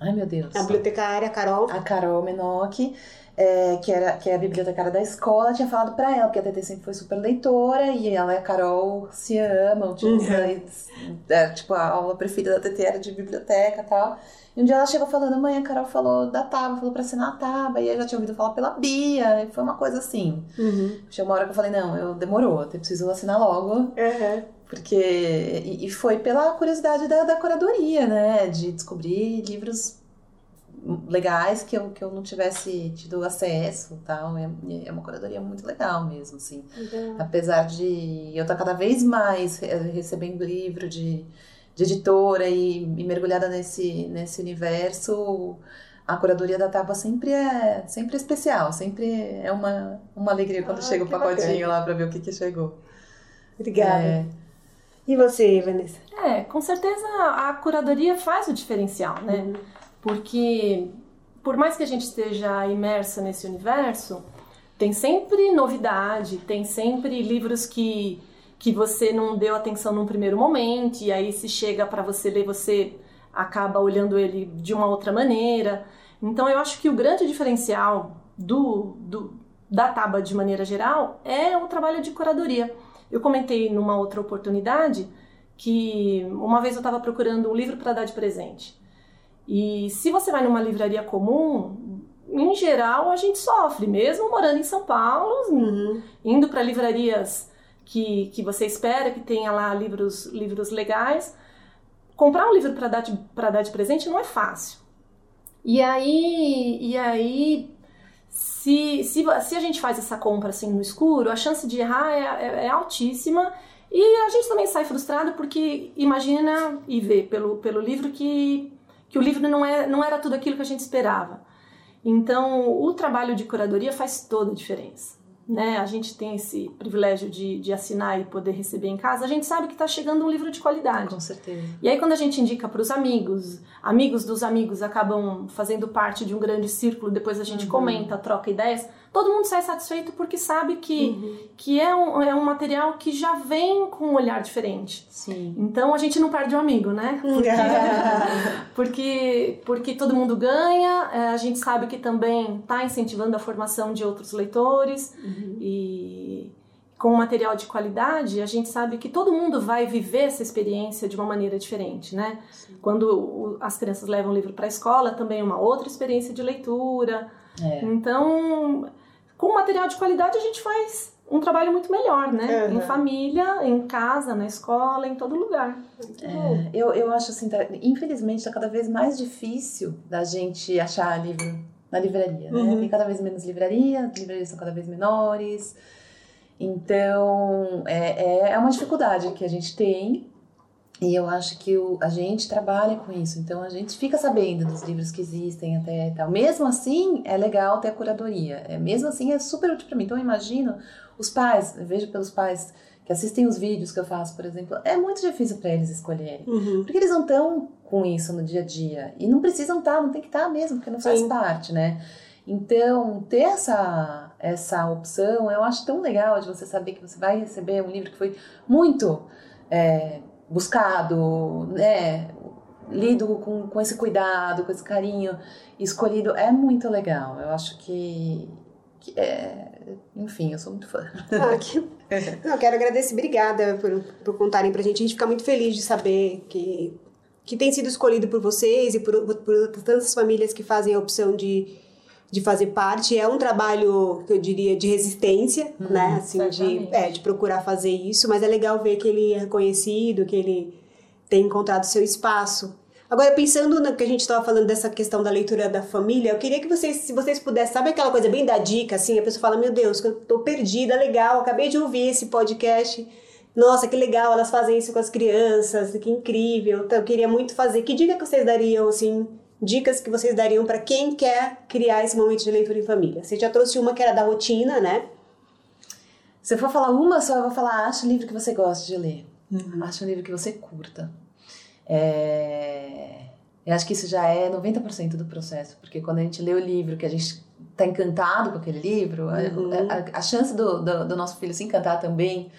[0.00, 0.56] ai, meu Deus.
[0.56, 1.70] A bibliotecária, a Carol.
[1.70, 2.96] A Carol Menotti,
[3.36, 6.42] é, que, era, que é a bibliotecária da escola, tinha falado pra ela, porque a
[6.42, 9.94] TT sempre foi super leitora e ela e a Carol se amam.
[9.94, 10.18] Tipo, Uhum.
[10.28, 10.62] daí,
[11.28, 14.18] é, tipo a aula preferida da TT era de biblioteca e tal.
[14.56, 17.30] E um dia ela chegou falando, mãe, a Carol falou da Taba, falou pra assinar
[17.30, 20.44] a Taba, e eu já tinha ouvido falar pela Bia, e foi uma coisa assim.
[20.56, 20.96] Uhum.
[21.10, 23.92] Chegou uma hora que eu falei, não, eu demorou, eu preciso assinar logo,
[24.68, 24.94] porque.
[24.94, 28.46] E, e foi pela curiosidade da, da curadoria, né?
[28.46, 29.96] De descobrir livros
[31.08, 34.36] legais que eu, que eu não tivesse tido acesso tal.
[34.38, 34.48] É,
[34.86, 36.64] é uma curadoria muito legal mesmo, assim.
[37.18, 41.24] Apesar de eu estar cada vez mais re- recebendo livro de,
[41.74, 45.56] de editora e, e mergulhada nesse, nesse universo,
[46.06, 49.06] a curadoria da Tábua sempre é sempre é especial, sempre
[49.42, 51.68] é uma, uma alegria quando Ah, chega o pacotinho bacana.
[51.68, 52.78] lá pra ver o que, que chegou.
[53.58, 54.18] Obrigada.
[54.20, 54.24] É,
[55.06, 55.98] E você, Vanessa?
[56.12, 59.52] É, com certeza a curadoria faz o diferencial, né?
[60.04, 60.90] Porque
[61.42, 64.22] por mais que a gente esteja imersa nesse universo,
[64.76, 68.20] tem sempre novidade, tem sempre livros que
[68.58, 72.46] que você não deu atenção num primeiro momento e aí se chega para você ler,
[72.46, 72.94] você
[73.30, 75.84] acaba olhando ele de uma outra maneira.
[76.22, 79.34] Então eu acho que o grande diferencial do, do
[79.70, 82.74] da Taba de maneira geral é o trabalho de curadoria.
[83.10, 85.08] Eu comentei numa outra oportunidade
[85.56, 88.78] que uma vez eu estava procurando um livro para dar de presente.
[89.46, 94.62] E se você vai numa livraria comum, em geral a gente sofre, mesmo morando em
[94.62, 96.02] São Paulo, Uhum.
[96.24, 97.50] indo para livrarias
[97.84, 101.36] que, que você espera que tenha lá livros, livros legais.
[102.16, 104.78] Comprar um livro para dar, de- dar de presente não é fácil.
[105.64, 107.70] E aí, e aí
[108.28, 112.10] se, se, se a gente faz essa compra assim no escuro, a chance de errar
[112.12, 113.52] é, é- é altíssima.
[113.92, 118.72] E a gente também sai frustrado porque imagina e vê pelo, pelo livro que,
[119.08, 121.42] que o livro não, é, não era tudo aquilo que a gente esperava.
[122.04, 125.22] Então, o trabalho de curadoria faz toda a diferença.
[125.46, 125.76] Né?
[125.76, 129.24] A gente tem esse privilégio de, de assinar e poder receber em casa.
[129.24, 131.14] A gente sabe que está chegando um livro de qualidade.
[131.14, 131.66] com certeza.
[131.82, 136.24] E aí, quando a gente indica para os amigos, amigos dos amigos acabam fazendo parte
[136.24, 140.36] de um grande círculo, depois a gente comenta, troca ideias, todo mundo sai satisfeito porque
[140.36, 145.06] sabe que, que é, um, é um material que já vem com um olhar diferente.
[145.08, 145.54] Sim.
[145.56, 147.20] Então a gente não perde o amigo, né?
[148.74, 153.92] Porque, porque todo mundo ganha, é, a gente sabe que também está incentivando a formação
[153.92, 155.16] de outros leitores
[155.60, 156.50] e
[156.98, 161.08] com um material de qualidade, a gente sabe que todo mundo vai viver essa experiência
[161.08, 162.38] de uma maneira diferente, né?
[162.82, 166.32] Quando o- as crianças levam o livro para a escola, também é uma outra experiência
[166.34, 167.30] de leitura.
[167.62, 167.84] É.
[167.84, 168.86] Então,
[169.44, 172.66] com material de qualidade, a gente faz um trabalho muito melhor, né?
[172.66, 172.78] Uhum.
[172.78, 175.78] Em família, em casa, na escola, em todo lugar.
[176.22, 181.22] É, eu, eu acho assim, tá- infelizmente está cada vez mais difícil da gente achar
[181.24, 181.58] livro
[181.90, 182.58] na livraria, né?
[182.58, 182.80] Uhum.
[182.80, 185.76] Tem cada vez menos livraria, as livrarias são cada vez menores.
[186.58, 190.26] Então, é, é- é uma dificuldade que a gente tem
[191.04, 193.38] e eu acho que o, a gente trabalha com isso.
[193.38, 196.30] Então, a gente fica sabendo dos livros que existem até e tal.
[196.30, 198.64] Mesmo assim, é legal ter a curadoria.
[198.68, 200.04] É, mesmo assim, é super útil para mim.
[200.04, 200.76] Então, eu imagino
[201.18, 202.72] os pais, eu vejo pelos pais
[203.04, 206.44] que assistem os vídeos que eu faço, por exemplo, é muito difícil para eles escolherem.
[206.46, 206.84] Uhum.
[206.84, 209.14] Porque eles não estão com isso no dia a dia.
[209.18, 211.28] E não precisam estar, não tem que estar mesmo, porque não faz Sim.
[211.28, 212.02] parte, né?
[212.46, 217.40] Então, ter essa, essa opção, eu acho tão legal de você saber que você vai
[217.40, 218.36] receber um livro que foi
[218.66, 219.22] muito
[219.70, 220.20] é,
[220.54, 222.30] buscado, né?
[222.88, 225.36] Lido com, com esse cuidado, com esse carinho,
[225.78, 227.40] escolhido, é muito legal.
[227.40, 228.48] Eu acho que,
[229.00, 229.82] que é,
[230.14, 231.04] enfim, eu sou muito fã.
[231.32, 231.80] Ah, que...
[232.46, 234.96] Não, quero agradecer, obrigada por, por contarem pra gente.
[234.96, 236.96] A gente fica muito feliz de saber que,
[237.44, 241.34] que tem sido escolhido por vocês e por, por tantas famílias que fazem a opção
[241.34, 241.76] de,
[242.30, 243.18] de fazer parte.
[243.18, 246.16] É um trabalho, que eu diria, de resistência, hum, né?
[246.18, 250.26] Assim, de, é, de procurar fazer isso, mas é legal ver que ele é reconhecido,
[250.26, 250.74] que ele
[251.28, 252.74] tem encontrado seu espaço.
[253.08, 256.38] Agora, pensando no que a gente estava falando dessa questão da leitura da família, eu
[256.38, 259.40] queria que vocês, se vocês pudessem, sabe aquela coisa bem da dica, assim, a pessoa
[259.40, 263.06] fala, meu Deus, eu tô perdida, legal, acabei de ouvir esse podcast,
[263.54, 267.54] nossa, que legal, elas fazem isso com as crianças, que incrível, então, eu queria muito
[267.54, 267.82] fazer.
[267.82, 269.28] Que dica que vocês dariam, assim,
[269.60, 273.22] dicas que vocês dariam para quem quer criar esse momento de leitura em família?
[273.22, 275.06] Você já trouxe uma que era da rotina, né?
[276.42, 278.86] Se eu for falar uma só, eu vou falar, acha um livro que você gosta
[278.86, 279.26] de ler.
[279.50, 279.82] Uhum.
[279.82, 281.10] Acha um livro que você curta.
[281.86, 283.24] É...
[283.64, 286.58] Eu acho que isso já é 90% do processo, porque quando a gente lê o
[286.58, 289.70] livro, que a gente está encantado com aquele livro, uhum.
[289.88, 292.52] a, a, chance do, do, do, nosso filho se encantar também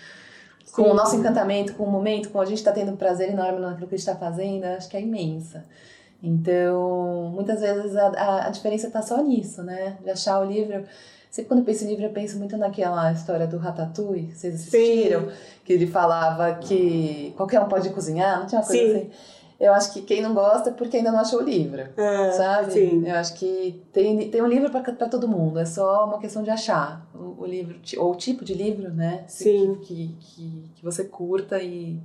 [0.65, 0.73] Sim.
[0.73, 3.59] com o nosso encantamento, com o momento, com a gente está tendo um prazer enorme
[3.59, 5.63] naquilo que a gente está fazendo, acho que é imensa.
[6.25, 9.97] Então, muitas vezes a, a, a diferença está só nisso, né?
[10.03, 10.83] De achar o livro.
[11.29, 15.29] Sempre quando eu penso em livro, eu penso muito naquela história do Ratatouille, vocês assistiram?
[15.29, 15.35] Sim.
[15.65, 18.97] Que ele falava que qualquer um pode cozinhar, não tinha uma coisa Sim.
[18.97, 19.11] assim?
[19.59, 22.73] Eu acho que quem não gosta é porque ainda não achou o livro, é, sabe?
[22.73, 23.07] Sim.
[23.07, 26.49] Eu acho que tem, tem um livro para todo mundo, é só uma questão de
[26.49, 29.23] achar o, o, livro, ou o tipo de livro, né?
[29.27, 29.75] Sim.
[29.83, 31.99] Que, que, que você curta e...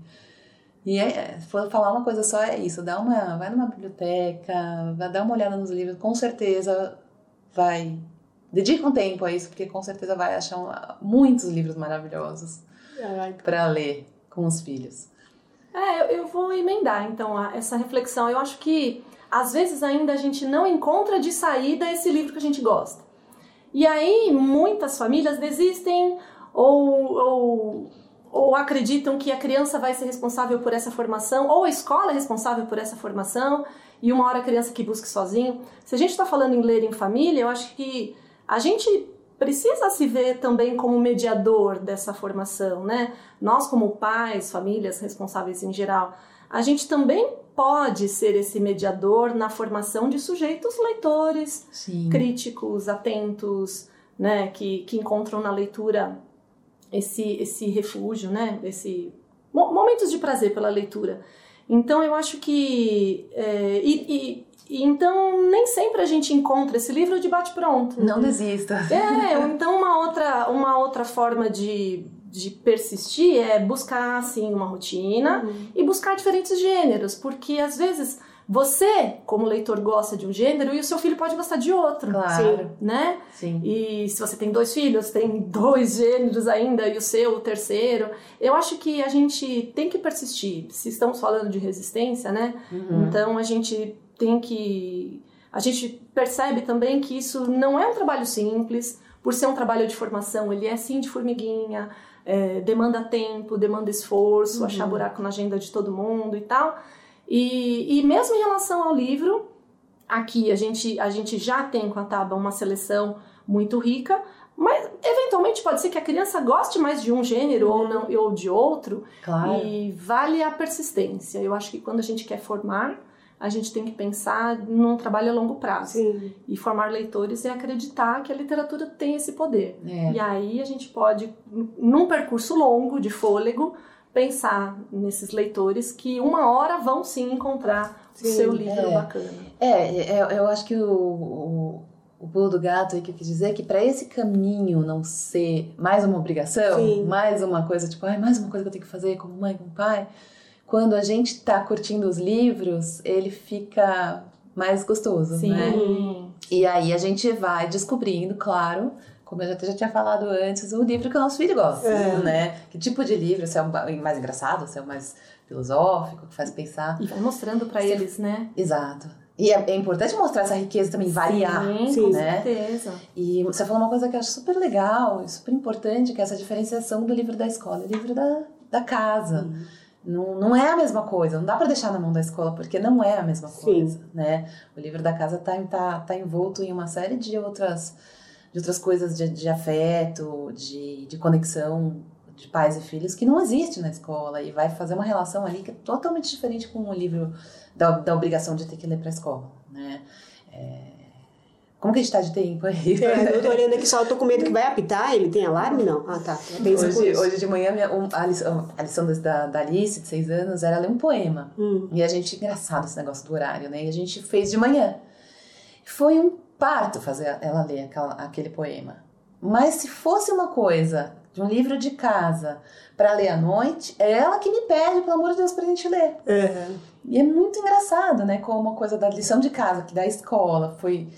[0.90, 2.82] E é, se for falar uma coisa só, é isso.
[2.82, 6.98] Dá uma, vai numa biblioteca, vai dar uma olhada nos livros, com certeza
[7.54, 7.96] vai
[8.52, 12.62] dedica um tempo a isso, porque com certeza vai achar muitos livros maravilhosos
[13.44, 15.08] para ler com os filhos.
[15.72, 18.28] É, eu vou emendar então essa reflexão.
[18.28, 22.38] Eu acho que às vezes ainda a gente não encontra de saída esse livro que
[22.38, 23.00] a gente gosta.
[23.72, 26.18] E aí muitas famílias desistem
[26.52, 27.90] ou, ou,
[28.32, 32.14] ou acreditam que a criança vai ser responsável por essa formação, ou a escola é
[32.14, 33.64] responsável por essa formação,
[34.02, 35.60] e uma hora a criança que busque sozinho.
[35.84, 38.16] Se a gente está falando em ler em família, eu acho que
[38.46, 43.14] a gente precisa se ver também como mediador dessa formação, né?
[43.40, 46.14] Nós, como pais, famílias responsáveis em geral,
[46.48, 52.08] a gente também pode ser esse mediador na formação de sujeitos leitores, Sim.
[52.10, 53.88] críticos, atentos,
[54.18, 54.48] né?
[54.48, 56.18] Que, que encontram na leitura
[56.92, 58.58] esse, esse refúgio, né?
[58.62, 59.12] Esse
[59.52, 61.20] momentos de prazer pela leitura.
[61.68, 67.18] Então eu acho que é, e, e então nem sempre a gente encontra esse livro
[67.18, 68.02] de bate pronto.
[68.02, 68.74] Não desista.
[68.90, 75.44] É, então uma outra, uma outra forma de, de persistir é buscar assim uma rotina
[75.44, 75.66] uhum.
[75.74, 78.20] e buscar diferentes gêneros, porque às vezes
[78.52, 82.10] você, como leitor, gosta de um gênero e o seu filho pode gostar de outro.
[82.10, 82.72] Claro.
[82.80, 83.20] Né?
[83.30, 83.60] Sim.
[83.62, 88.10] E se você tem dois filhos, tem dois gêneros ainda e o seu, o terceiro.
[88.40, 90.66] Eu acho que a gente tem que persistir.
[90.70, 92.60] Se estamos falando de resistência, né?
[92.72, 93.06] Uhum.
[93.06, 95.22] Então a gente tem que.
[95.52, 99.86] A gente percebe também que isso não é um trabalho simples, por ser um trabalho
[99.86, 101.90] de formação, ele é sim de formiguinha,
[102.26, 104.66] é, demanda tempo, demanda esforço, uhum.
[104.66, 106.76] achar buraco na agenda de todo mundo e tal.
[107.30, 109.46] E, e mesmo em relação ao livro,
[110.08, 114.20] aqui a gente, a gente já tem com a Taba uma seleção muito rica,
[114.56, 118.32] mas eventualmente pode ser que a criança goste mais de um gênero ou, não, ou
[118.32, 119.04] de outro.
[119.22, 119.64] Claro.
[119.64, 121.38] E vale a persistência.
[121.38, 123.00] Eu acho que quando a gente quer formar,
[123.38, 125.92] a gente tem que pensar num trabalho a longo prazo.
[125.92, 126.34] Sim.
[126.46, 129.80] E formar leitores é acreditar que a literatura tem esse poder.
[129.86, 130.12] É.
[130.12, 131.32] E aí a gente pode,
[131.78, 133.74] num percurso longo de fôlego,
[134.12, 138.94] pensar nesses leitores que uma hora vão sim encontrar sim, o seu livro é.
[138.94, 139.30] bacana.
[139.60, 141.82] É, é, eu acho que o, o,
[142.18, 145.04] o pulo do gato aí que eu quis dizer é que para esse caminho não
[145.04, 147.04] ser mais uma obrigação, sim.
[147.04, 149.56] mais uma coisa tipo, ah, mais uma coisa que eu tenho que fazer como mãe,
[149.56, 150.08] como pai,
[150.70, 154.22] quando a gente está curtindo os livros, ele fica
[154.54, 155.50] mais gostoso, Sim.
[155.50, 155.72] né?
[156.50, 158.92] E aí a gente vai descobrindo, claro,
[159.30, 162.18] como eu já, já tinha falado antes, o livro que o nosso filho gosta, é.
[162.18, 162.56] né?
[162.68, 163.70] Que tipo de livro, se é o
[164.02, 165.14] mais engraçado, se é o mais
[165.46, 167.00] filosófico, que faz pensar.
[167.00, 168.48] E vai mostrando para eles, né?
[168.56, 169.08] Exato.
[169.38, 172.38] E é, é, importante mostrar essa riqueza também, variar, Sim, né?
[172.38, 172.92] Com certeza.
[173.14, 176.36] E você falou uma coisa que eu acho super legal, super importante, que é essa
[176.36, 179.48] diferenciação do livro da escola, livro da, da casa.
[180.04, 182.80] Não, não é a mesma coisa, não dá para deixar na mão da escola, porque
[182.80, 184.04] não é a mesma coisa, Sim.
[184.12, 184.50] né?
[184.76, 187.94] O livro da casa está tá, tá envolto em uma série de outras,
[188.52, 192.02] de outras coisas de, de afeto, de, de conexão
[192.34, 195.62] de pais e filhos que não existe na escola e vai fazer uma relação ali
[195.62, 197.34] que é totalmente diferente com o livro
[197.76, 200.00] da, da obrigação de ter que ler para a escola, né?
[200.52, 200.90] É,
[201.80, 203.02] como que a gente tá de tempo aí?
[203.02, 205.46] É, eu tô olhando aqui só, eu tô com medo que vai apitar, ele tem
[205.46, 205.82] alarme?
[205.82, 206.04] Não.
[206.06, 206.38] Ah, tá.
[206.60, 210.30] Hoje, hoje de manhã, minha, um, a lição, a lição da, da Alice, de seis
[210.30, 211.52] anos, era ler um poema.
[211.58, 211.88] Hum.
[211.90, 213.84] E a gente, engraçado esse negócio do horário, né?
[213.84, 214.96] E a gente fez de manhã.
[215.86, 218.98] Foi um parto fazer ela ler aquela, aquele poema.
[219.42, 222.58] Mas se fosse uma coisa de um livro de casa
[222.96, 225.88] para ler à noite, é ela que me pede, pelo amor de Deus, pra gente
[225.88, 226.16] ler.
[226.26, 226.78] Uhum.
[227.06, 228.38] E é muito engraçado, né?
[228.38, 231.08] Como uma coisa da lição de casa, que da escola foi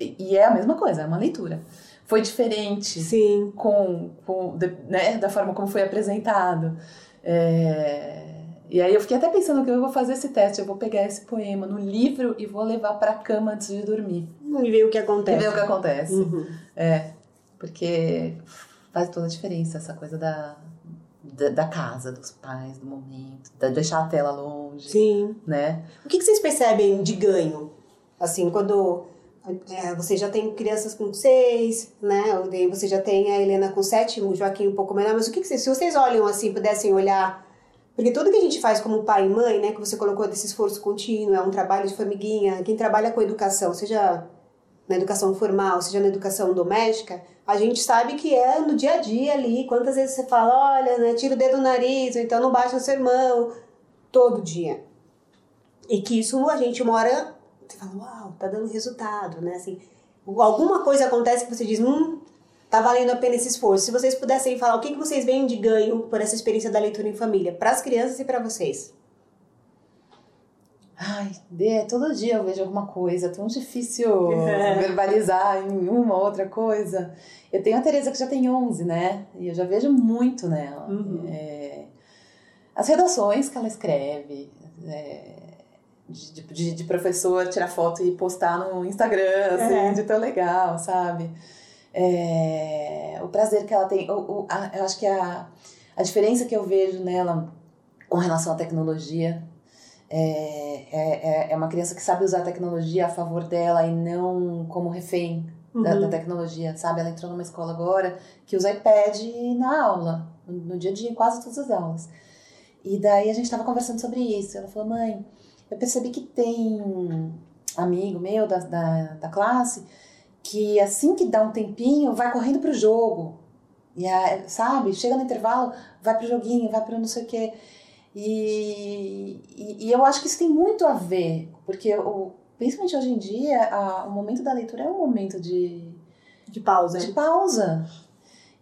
[0.00, 1.60] e é a mesma coisa, é uma leitura.
[2.06, 3.52] Foi diferente Sim.
[3.54, 6.76] com, com né, da forma como foi apresentado.
[7.22, 8.39] É...
[8.70, 11.04] E aí eu fiquei até pensando que eu vou fazer esse teste, eu vou pegar
[11.04, 14.28] esse poema no livro e vou levar para cama antes de dormir.
[14.62, 15.36] E ver o que acontece.
[15.36, 16.14] E ver o que acontece.
[16.14, 16.46] Uhum.
[16.76, 17.10] É,
[17.58, 18.34] porque
[18.92, 20.56] faz toda a diferença essa coisa da,
[21.24, 24.88] da, da, casa, dos pais, do momento, de deixar a tela longe.
[24.88, 25.34] Sim.
[25.44, 25.82] Né?
[26.04, 27.72] O que, que vocês percebem de ganho?
[28.20, 29.06] Assim, quando
[29.68, 32.40] é, você já tem crianças com seis, né?
[32.70, 35.14] Você já tem a Helena com sete, o Joaquim um pouco menor.
[35.14, 37.49] Mas o que, que vocês, se vocês olham assim, pudessem olhar
[37.94, 40.46] porque tudo que a gente faz como pai e mãe, né, que você colocou desse
[40.46, 44.26] esforço contínuo, é um trabalho de formiguinha, quem trabalha com educação, seja
[44.88, 48.96] na educação formal, seja na educação doméstica, a gente sabe que é no dia a
[48.98, 52.40] dia ali, quantas vezes você fala, olha, né, tira o dedo no nariz, ou então
[52.40, 53.52] não baixa o seu irmão,
[54.10, 54.84] todo dia.
[55.88, 57.34] E que isso a gente mora
[57.70, 59.54] você fala, uau, tá dando resultado, né?
[59.54, 59.80] Assim,
[60.26, 62.20] alguma coisa acontece que você diz, hum,
[62.70, 63.86] tá valendo a pena esse esforço.
[63.86, 66.78] Se vocês pudessem falar o que, que vocês veem de ganho por essa experiência da
[66.78, 68.94] leitura em família, para as crianças e para vocês.
[70.96, 74.28] Ai, Dê, todo dia eu vejo alguma coisa, tão difícil
[74.78, 77.14] verbalizar em uma outra coisa.
[77.50, 79.26] Eu tenho a Tereza que já tem 11, né?
[79.34, 80.86] E eu já vejo muito nela.
[80.88, 81.24] Uhum.
[81.26, 81.86] É,
[82.76, 84.52] as redações que ela escreve,
[84.86, 85.40] é,
[86.06, 89.92] de, de, de, professor tirar foto e postar no Instagram, assim, é.
[89.92, 91.30] de tão legal, sabe?
[91.92, 94.10] É, o prazer que ela tem.
[94.10, 95.48] O, o, a, eu acho que a,
[95.96, 97.52] a diferença que eu vejo nela
[98.08, 99.42] com relação à tecnologia
[100.08, 103.94] é, é, é, é uma criança que sabe usar a tecnologia a favor dela e
[103.94, 105.82] não como refém uhum.
[105.82, 106.10] da, da, uhum.
[106.10, 107.00] tecnologia, sabe?
[107.00, 109.16] Ela entrou numa escola agora que usa iPad
[109.56, 112.08] na aula, no, dia a dia, em quase todas as aulas.
[112.84, 114.58] E daí a gente estava conversando sobre isso.
[114.58, 115.24] Ela falou, mãe,
[115.70, 117.32] eu percebi que tem
[117.76, 119.84] amigo meu da, da, da classe
[120.42, 123.38] que assim que dá um tempinho vai correndo pro jogo.
[123.96, 125.72] E a, sabe, chega no intervalo,
[126.02, 127.52] vai pro joguinho, vai pro não sei o quê.
[128.14, 133.08] E, e, e, eu acho que isso tem muito a ver, porque o, principalmente hoje
[133.08, 135.94] em dia, a, o momento da leitura é um momento de,
[136.48, 136.98] de pausa.
[136.98, 137.86] De pausa.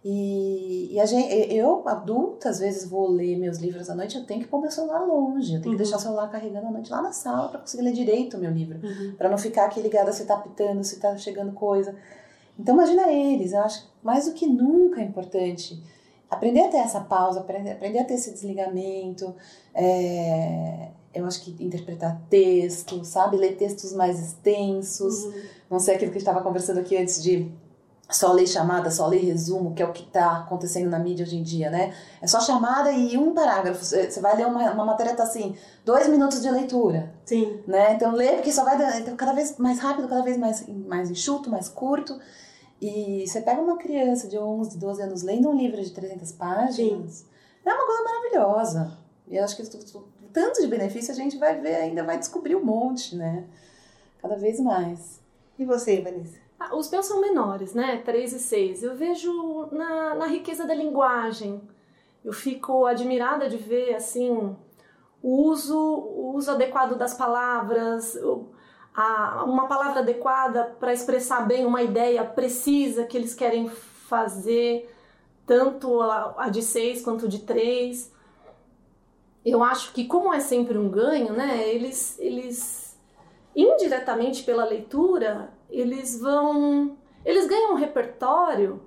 [0.03, 4.25] E, e a gente, eu, adulta, às vezes vou ler meus livros à noite, eu
[4.25, 5.77] tenho que pôr meu celular longe, eu tenho uhum.
[5.77, 8.39] que deixar o celular carregando à noite lá na sala para conseguir ler direito o
[8.39, 9.15] meu livro, uhum.
[9.17, 11.95] para não ficar aqui ligada se tá pitando, se tá chegando coisa.
[12.57, 15.81] Então imagina eles, eu acho mais do que nunca é importante
[16.29, 19.33] aprender a ter essa pausa, aprender, aprender a ter esse desligamento,
[19.73, 25.41] é, eu acho que interpretar texto, sabe, ler textos mais extensos, uhum.
[25.71, 27.51] não sei aquilo que a gente estava conversando aqui antes de
[28.09, 31.37] só ler chamada, só ler resumo, que é o que está acontecendo na mídia hoje
[31.37, 31.93] em dia, né?
[32.21, 33.85] É só chamada e um parágrafo.
[33.85, 37.13] Você vai ler uma, uma matéria, tá assim, dois minutos de leitura.
[37.23, 37.61] Sim.
[37.67, 37.93] Né?
[37.93, 41.51] Então lê, porque só vai então, cada vez mais rápido, cada vez mais, mais enxuto,
[41.51, 42.19] mais curto.
[42.81, 47.15] E você pega uma criança de 11, 12 anos lendo um livro de 300 páginas,
[47.15, 47.25] Sim.
[47.65, 48.97] é uma coisa maravilhosa.
[49.27, 49.63] E eu acho que
[50.33, 53.43] tanto de benefício a gente vai ver, ainda vai descobrir um monte, né?
[54.19, 55.19] Cada vez mais.
[55.59, 56.48] E você, Vanessa?
[56.59, 58.01] Ah, os meus são menores, né?
[58.03, 58.83] 3 e 6.
[58.83, 61.61] Eu vejo na, na riqueza da linguagem.
[62.23, 64.55] Eu fico admirada de ver, assim,
[65.21, 68.17] o uso, o uso adequado das palavras,
[68.93, 74.93] a, uma palavra adequada para expressar bem uma ideia precisa que eles querem fazer,
[75.45, 78.11] tanto a, a de 6 quanto de 3.
[79.45, 81.69] Eu acho que, como é sempre um ganho, né?
[81.69, 82.78] Eles, eles
[83.61, 86.97] indiretamente pela leitura, eles vão.
[87.25, 88.81] Eles ganham um repertório